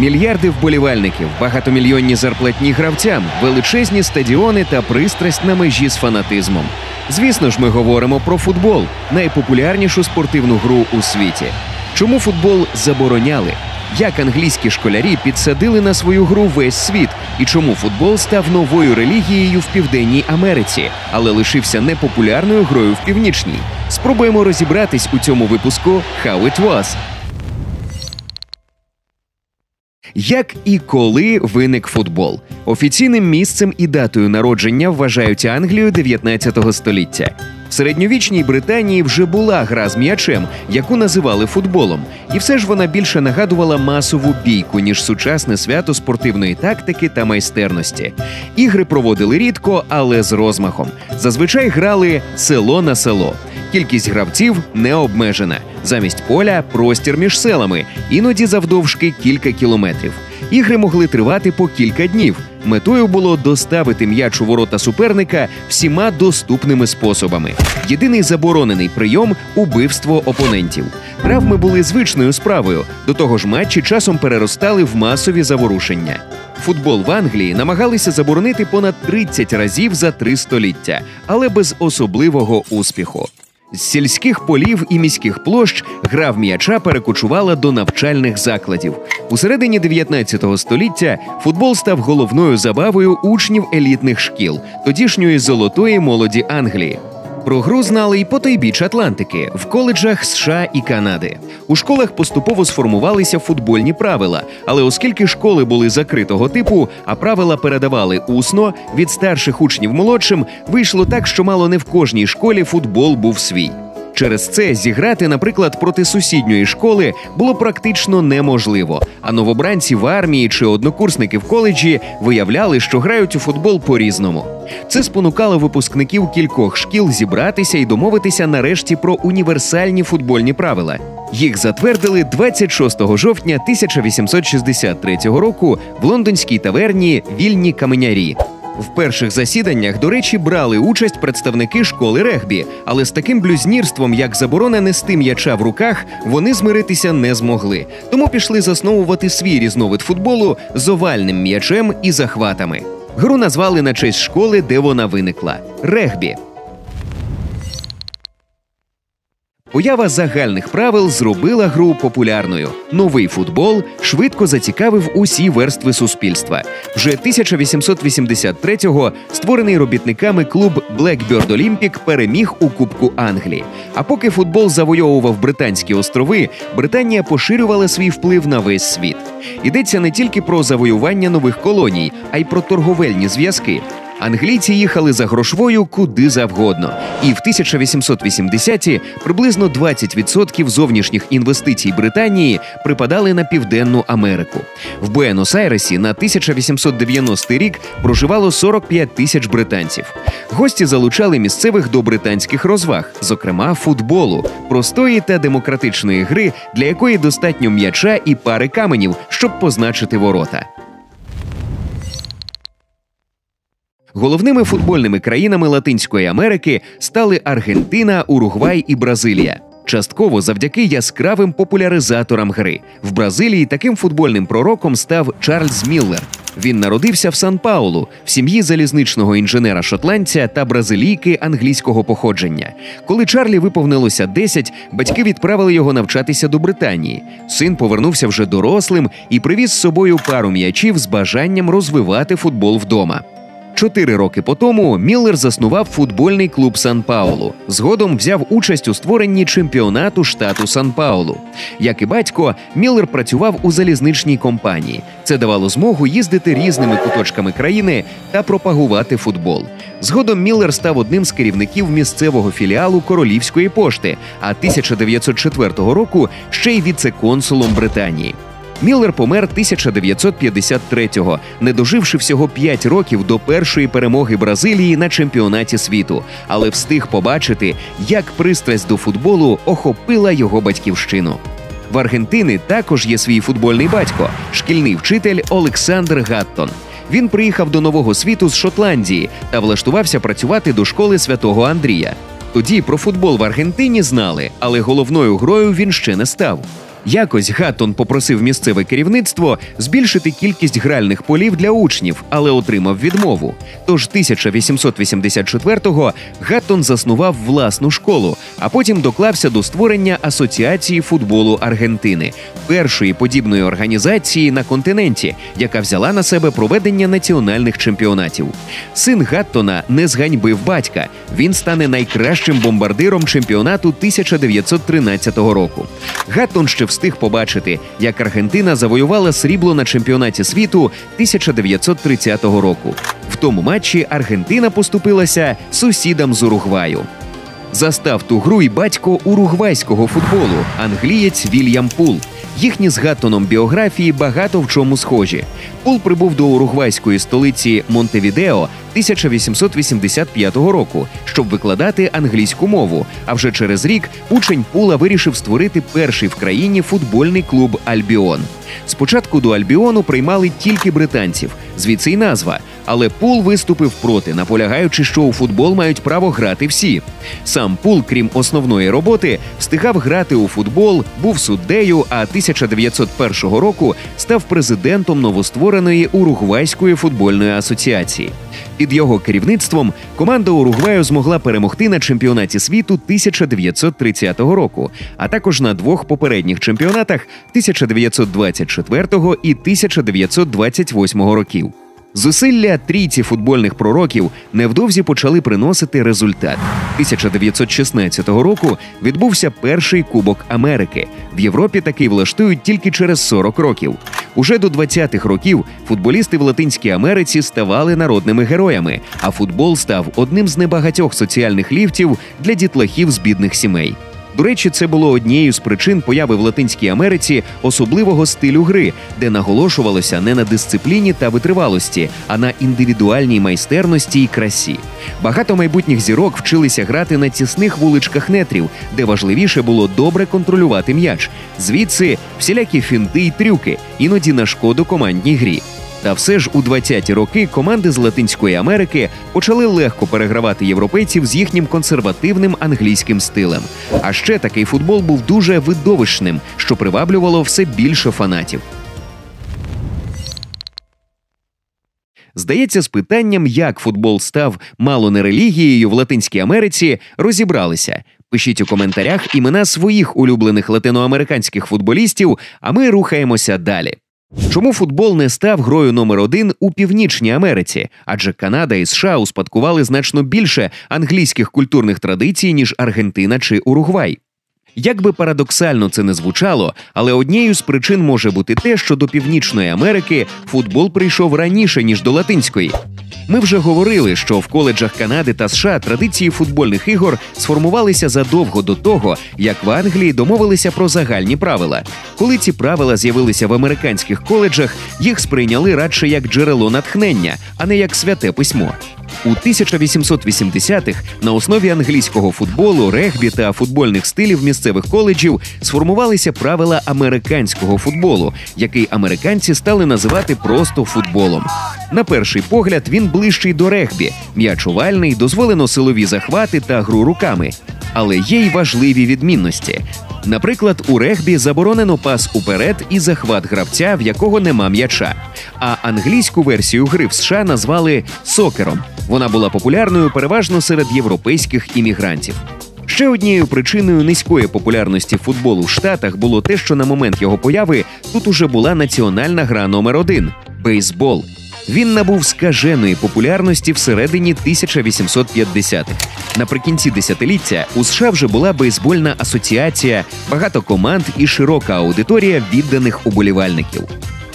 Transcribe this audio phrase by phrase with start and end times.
[0.00, 6.64] Мільярди вболівальників, багатомільйонні зарплатні гравцям, величезні стадіони та пристрасть на межі з фанатизмом.
[7.10, 11.44] Звісно ж, ми говоримо про футбол, найпопулярнішу спортивну гру у світі.
[11.94, 13.52] Чому футбол забороняли?
[13.98, 19.60] Як англійські школярі підсадили на свою гру весь світ, і чому футбол став новою релігією
[19.60, 23.58] в Південній Америці, але лишився непопулярною грою в північній?
[23.88, 26.96] Спробуємо розібратись у цьому випуску «How it was».
[30.14, 32.40] Як і коли виник футбол?
[32.64, 37.36] Офіційним місцем і датою народження вважають Англію 19 століття.
[37.70, 42.00] В середньовічній Британії вже була гра з м'ячем, яку називали футболом,
[42.34, 48.12] і все ж вона більше нагадувала масову бійку ніж сучасне свято спортивної тактики та майстерності.
[48.56, 50.88] Ігри проводили рідко, але з розмахом.
[51.18, 53.34] Зазвичай грали село на село.
[53.72, 55.58] Кількість гравців не обмежена.
[55.84, 60.12] Замість поля простір між селами, іноді завдовжки кілька кілометрів.
[60.50, 62.36] Ігри могли тривати по кілька днів.
[62.64, 67.54] Метою було доставити м'яч у ворота суперника всіма доступними способами.
[67.88, 70.84] Єдиний заборонений прийом убивство опонентів.
[71.22, 72.84] Травми були звичною справою.
[73.06, 76.20] До того ж, матчі часом переростали в масові заворушення.
[76.64, 83.28] Футбол в Англії намагалися заборонити понад 30 разів за три століття, але без особливого успіху.
[83.72, 88.94] З сільських полів і міських площ гра в м'яча перекочувала до навчальних закладів.
[89.30, 96.98] У середині 19 століття футбол став головною забавою учнів елітних шкіл, тодішньої золотої молоді Англії.
[97.44, 101.38] Про гру знали й по той біч Атлантики в коледжах США і Канади.
[101.66, 108.18] У школах поступово сформувалися футбольні правила, але оскільки школи були закритого типу, а правила передавали
[108.28, 113.38] усно від старших учнів молодшим, вийшло так, що мало не в кожній школі футбол був
[113.38, 113.70] свій.
[114.20, 119.02] Через це зіграти, наприклад, проти сусідньої школи було практично неможливо.
[119.20, 124.44] А новобранці в армії чи однокурсники в коледжі виявляли, що грають у футбол по-різному.
[124.88, 130.98] Це спонукало випускників кількох шкіл зібратися і домовитися нарешті про універсальні футбольні правила.
[131.32, 138.36] Їх затвердили 26 жовтня 1863 року в лондонській таверні Вільні каменярі.
[138.80, 144.36] В перших засіданнях, до речі, брали участь представники школи регбі, але з таким блюзнірством, як
[144.36, 147.86] заборона нести м'яча в руках, вони змиритися не змогли.
[148.10, 152.80] Тому пішли засновувати свій різновид футболу з овальним м'ячем і захватами.
[153.16, 156.36] Гру назвали на честь школи, де вона виникла регбі.
[159.72, 162.68] Поява загальних правил зробила гру популярною.
[162.92, 166.62] Новий футбол швидко зацікавив усі верстви суспільства.
[166.96, 173.64] Вже 1883-го створений робітниками клуб Blackbird Olympic переміг у Кубку Англії.
[173.94, 179.16] А поки футбол завойовував британські острови, Британія поширювала свій вплив на весь світ.
[179.62, 183.80] Йдеться не тільки про завоювання нових колоній, а й про торговельні зв'язки.
[184.20, 186.92] Англійці їхали за грошвою куди завгодно,
[187.22, 194.60] і в 1880-ті приблизно 20% зовнішніх інвестицій Британії припадали на південну Америку.
[195.00, 200.14] В Буенос-Айресі на 1890 рік проживало 45 тисяч британців.
[200.50, 207.70] Гості залучали місцевих до британських розваг, зокрема футболу, простої та демократичної гри, для якої достатньо
[207.70, 210.79] м'яча і пари каменів, щоб позначити ворота.
[214.14, 219.60] Головними футбольними країнами Латинської Америки стали Аргентина, Уругвай і Бразилія.
[219.84, 226.22] Частково завдяки яскравим популяризаторам гри в Бразилії таким футбольним пророком став Чарльз Міллер.
[226.64, 232.72] Він народився в Сан Паулу в сім'ї залізничного інженера шотландця та бразилійки англійського походження.
[233.06, 237.22] Коли Чарлі виповнилося 10, батьки відправили його навчатися до Британії.
[237.48, 243.22] Син повернувся вже дорослим і привіз з собою пару м'ячів з бажанням розвивати футбол вдома.
[243.80, 247.54] Чотири роки по тому Міллер заснував футбольний клуб Сан Паулу.
[247.68, 251.36] Згодом взяв участь у створенні чемпіонату штату Сан Паулу.
[251.78, 255.02] Як і батько, Міллер працював у залізничній компанії.
[255.24, 259.64] Це давало змогу їздити різними куточками країни та пропагувати футбол.
[260.00, 266.82] Згодом Міллер став одним з керівників місцевого філіалу Королівської пошти, а 1904 року ще й
[266.82, 268.34] віце-консулом Британії.
[268.82, 276.24] Міллер помер 1953-го, не доживши всього 5 років до першої перемоги Бразилії на чемпіонаті світу,
[276.48, 277.76] але встиг побачити,
[278.08, 281.36] як пристрасть до футболу охопила його батьківщину.
[281.92, 286.70] В Аргентини також є свій футбольний батько, шкільний вчитель Олександр Гаттон.
[287.12, 292.14] Він приїхав до нового світу з Шотландії та влаштувався працювати до школи святого Андрія.
[292.52, 296.60] Тоді про футбол в Аргентині знали, але головною грою він ще не став.
[297.06, 303.54] Якось Гаттон попросив місцеве керівництво збільшити кількість гральних полів для учнів, але отримав відмову.
[303.86, 312.32] Тож 1884-го Гаттон заснував власну школу, а потім доклався до створення Асоціації футболу Аргентини,
[312.66, 318.46] першої подібної організації на континенті, яка взяла на себе проведення національних чемпіонатів.
[318.94, 321.08] Син Гаттона не зганьбив батька.
[321.36, 325.86] Він стане найкращим бомбардиром чемпіонату 1913 року.
[326.28, 332.94] Гаттон ще встиг побачити, як Аргентина завоювала срібло на чемпіонаті світу 1930 року.
[333.30, 337.00] В тому матчі Аргентина поступилася сусідам з Уругваю.
[337.72, 342.20] Застав ту гру й батько уругвайського футболу, англієць Вільям Пул.
[342.60, 345.44] Їхні з Гаттоном біографії багато в чому схожі.
[345.82, 348.56] Пул прибув до уругвайської столиці Монтевідео
[348.90, 353.06] 1885 року, щоб викладати англійську мову.
[353.26, 358.40] А вже через рік учень Пула вирішив створити перший в країні футбольний клуб Альбіон.
[358.86, 362.58] Спочатку до Альбіону приймали тільки британців, звідси й назва.
[362.84, 367.02] Але Пул виступив проти, наполягаючи, що у футбол мають право грати всі.
[367.44, 374.42] Сам Пул, крім основної роботи, встигав грати у футбол, був суддею, а 1901 року став
[374.42, 378.30] президентом новоствореної Уругвайської футбольної асоціації.
[378.76, 385.74] Під його керівництвом команда Уругваю змогла перемогти на чемпіонаті світу 1930 року, а також на
[385.74, 389.06] двох попередніх чемпіонатах 1924
[389.42, 391.72] і 1928 років.
[392.14, 396.58] Зусилля трійці футбольних пророків невдовзі почали приносити результат.
[396.94, 401.08] 1916 року відбувся перший Кубок Америки.
[401.36, 403.94] В Європі такий влаштують тільки через 40 років.
[404.34, 410.48] Уже до 20-х років футболісти в Латинській Америці ставали народними героями, а футбол став одним
[410.48, 413.96] з небагатьох соціальних ліфтів для дітлахів з бідних сімей.
[414.36, 419.30] До речі, це було однією з причин появи в Латинській Америці особливого стилю гри, де
[419.30, 424.78] наголошувалося не на дисципліні та витривалості, а на індивідуальній майстерності і красі.
[425.22, 431.30] Багато майбутніх зірок вчилися грати на тісних вуличках нетрів, де важливіше було добре контролювати м'яч.
[431.58, 435.62] Звідси всілякі фінти й трюки, іноді на шкоду командній грі.
[436.02, 441.36] Та все ж у 20-ті роки команди з Латинської Америки почали легко перегравати європейців з
[441.36, 443.62] їхнім консервативним англійським стилем.
[444.02, 448.62] А ще такий футбол був дуже видовищним, що приваблювало все більше фанатів.
[452.34, 458.04] Здається, з питанням, як футбол став мало не релігією в Латинській Америці, розібралися.
[458.30, 463.94] Пишіть у коментарях імена своїх улюблених латиноамериканських футболістів, а ми рухаємося далі.
[464.50, 467.88] Чому футбол не став грою номер один у північній Америці?
[468.06, 474.18] Адже Канада і США успадкували значно більше англійських культурних традицій ніж Аргентина чи Уругвай.
[474.76, 479.08] Як би парадоксально це не звучало, але однією з причин може бути те, що до
[479.08, 482.72] Північної Америки футбол прийшов раніше ніж до Латинської.
[483.28, 488.74] Ми вже говорили, що в коледжах Канади та США традиції футбольних ігор сформувалися задовго до
[488.74, 491.82] того, як в Англії домовилися про загальні правила.
[492.18, 497.76] Коли ці правила з'явилися в американських коледжах, їх сприйняли радше як джерело натхнення, а не
[497.76, 498.72] як святе письмо.
[499.24, 507.78] У 1880-х на основі англійського футболу, регбі та футбольних стилів місцевих коледжів сформувалися правила американського
[507.78, 511.44] футболу, який американці стали називати просто футболом.
[511.92, 517.50] На перший погляд він ближчий до регбі, м'яч овальний, дозволено силові захвати та гру руками.
[517.92, 519.80] Але є й важливі відмінності.
[520.24, 525.14] Наприклад, у регбі заборонено пас уперед і захват гравця, в якого нема м'яча.
[525.60, 528.78] А англійську версію гри в США назвали сокером.
[529.08, 532.34] Вона була популярною переважно серед європейських іммігрантів.
[532.86, 537.84] Ще однією причиною низької популярності футболу в Штатах було те, що на момент його появи
[538.12, 540.32] тут уже була національна гра номер один
[540.64, 541.24] бейсбол.
[541.70, 545.92] Він набув скаженої популярності всередині 1850-х.
[546.38, 553.82] Наприкінці десятиліття у США вже була бейсбольна асоціація, багато команд і широка аудиторія відданих уболівальників.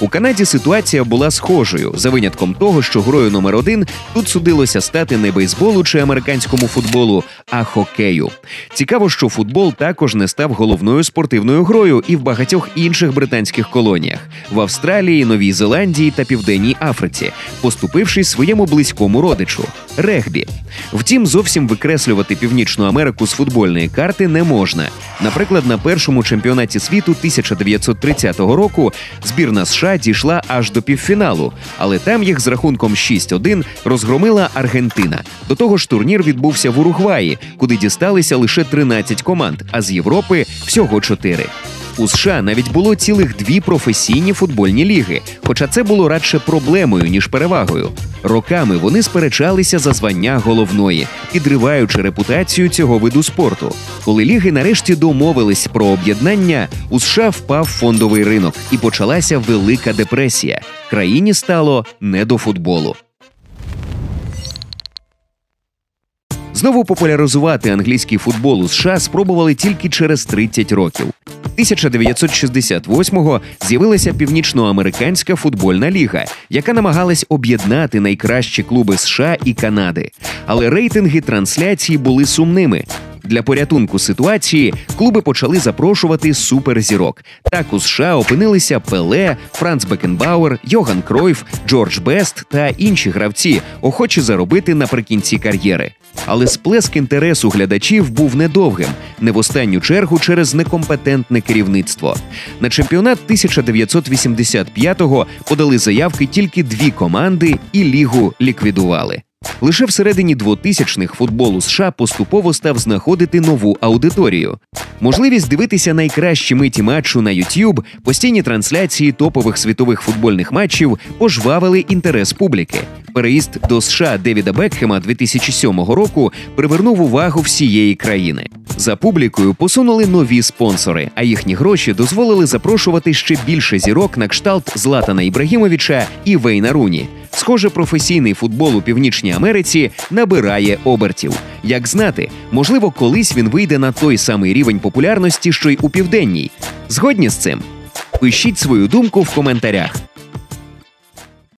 [0.00, 5.16] У Канаді ситуація була схожою за винятком того, що грою номер один тут судилося стати
[5.16, 8.30] не бейсболу чи американському футболу, а хокею.
[8.74, 14.18] Цікаво, що футбол також не став головною спортивною грою і в багатьох інших британських колоніях
[14.50, 19.64] в Австралії, Новій Зеландії та Південній Африці, поступившись своєму близькому родичу
[19.96, 20.46] регбі.
[20.92, 24.88] Втім, зовсім викреслювати Північну Америку з футбольної карти не можна.
[25.20, 28.92] Наприклад, на першому чемпіонаті світу 1930 року
[29.24, 35.22] збірна США дійшла аж до півфіналу, але там їх з рахунком 6-1 розгромила Аргентина.
[35.48, 40.46] До того ж, турнір відбувся в Уругваї, куди дісталися лише 13 команд, а з Європи
[40.66, 41.46] всього 4.
[41.98, 47.26] У США навіть було цілих дві професійні футбольні ліги, хоча це було радше проблемою ніж
[47.26, 47.90] перевагою.
[48.26, 53.74] Роками вони сперечалися за звання головної, підриваючи репутацію цього виду спорту.
[54.04, 60.60] Коли ліги нарешті домовились про об'єднання, у США впав фондовий ринок і почалася велика депресія.
[60.90, 62.96] Країні стало не до футболу.
[66.54, 71.06] Знову популяризувати англійський футбол у США спробували тільки через 30 років.
[71.58, 80.10] 1968-го з'явилася північноамериканська футбольна ліга, яка намагалась об'єднати найкращі клуби США і Канади.
[80.46, 82.84] Але рейтинги трансляції були сумними.
[83.24, 87.24] Для порятунку ситуації клуби почали запрошувати суперзірок.
[87.50, 94.20] Так у США опинилися Пеле, Франц Бекенбауер, Йоган Кройф, Джордж Бест та інші гравці, охочі
[94.20, 95.92] заробити наприкінці кар'єри.
[96.26, 98.88] Але сплеск інтересу глядачів був недовгим,
[99.20, 102.16] не в останню чергу через некомпетентне керівництво.
[102.60, 109.22] На чемпіонат 1985-го подали заявки тільки дві команди, і лігу ліквідували.
[109.60, 114.58] Лише всередині 2000-х футбол у США поступово став знаходити нову аудиторію.
[115.00, 122.32] Можливість дивитися найкращі миті матчу на YouTube, постійні трансляції топових світових футбольних матчів пожвавили інтерес
[122.32, 122.80] публіки.
[123.14, 128.46] Переїзд до США Девіда Бекхема 2007 року привернув увагу всієї країни.
[128.76, 134.72] За публікою посунули нові спонсори, а їхні гроші дозволили запрошувати ще більше зірок на кшталт
[134.78, 137.08] Златана Ібрагімовича і Вейна Руні.
[137.36, 141.32] Схоже, професійний футбол у Північній Америці набирає обертів.
[141.62, 146.50] Як знати, можливо, колись він вийде на той самий рівень популярності, що й у південній.
[146.88, 147.62] Згодні з цим?
[148.20, 149.96] Пишіть свою думку в коментарях.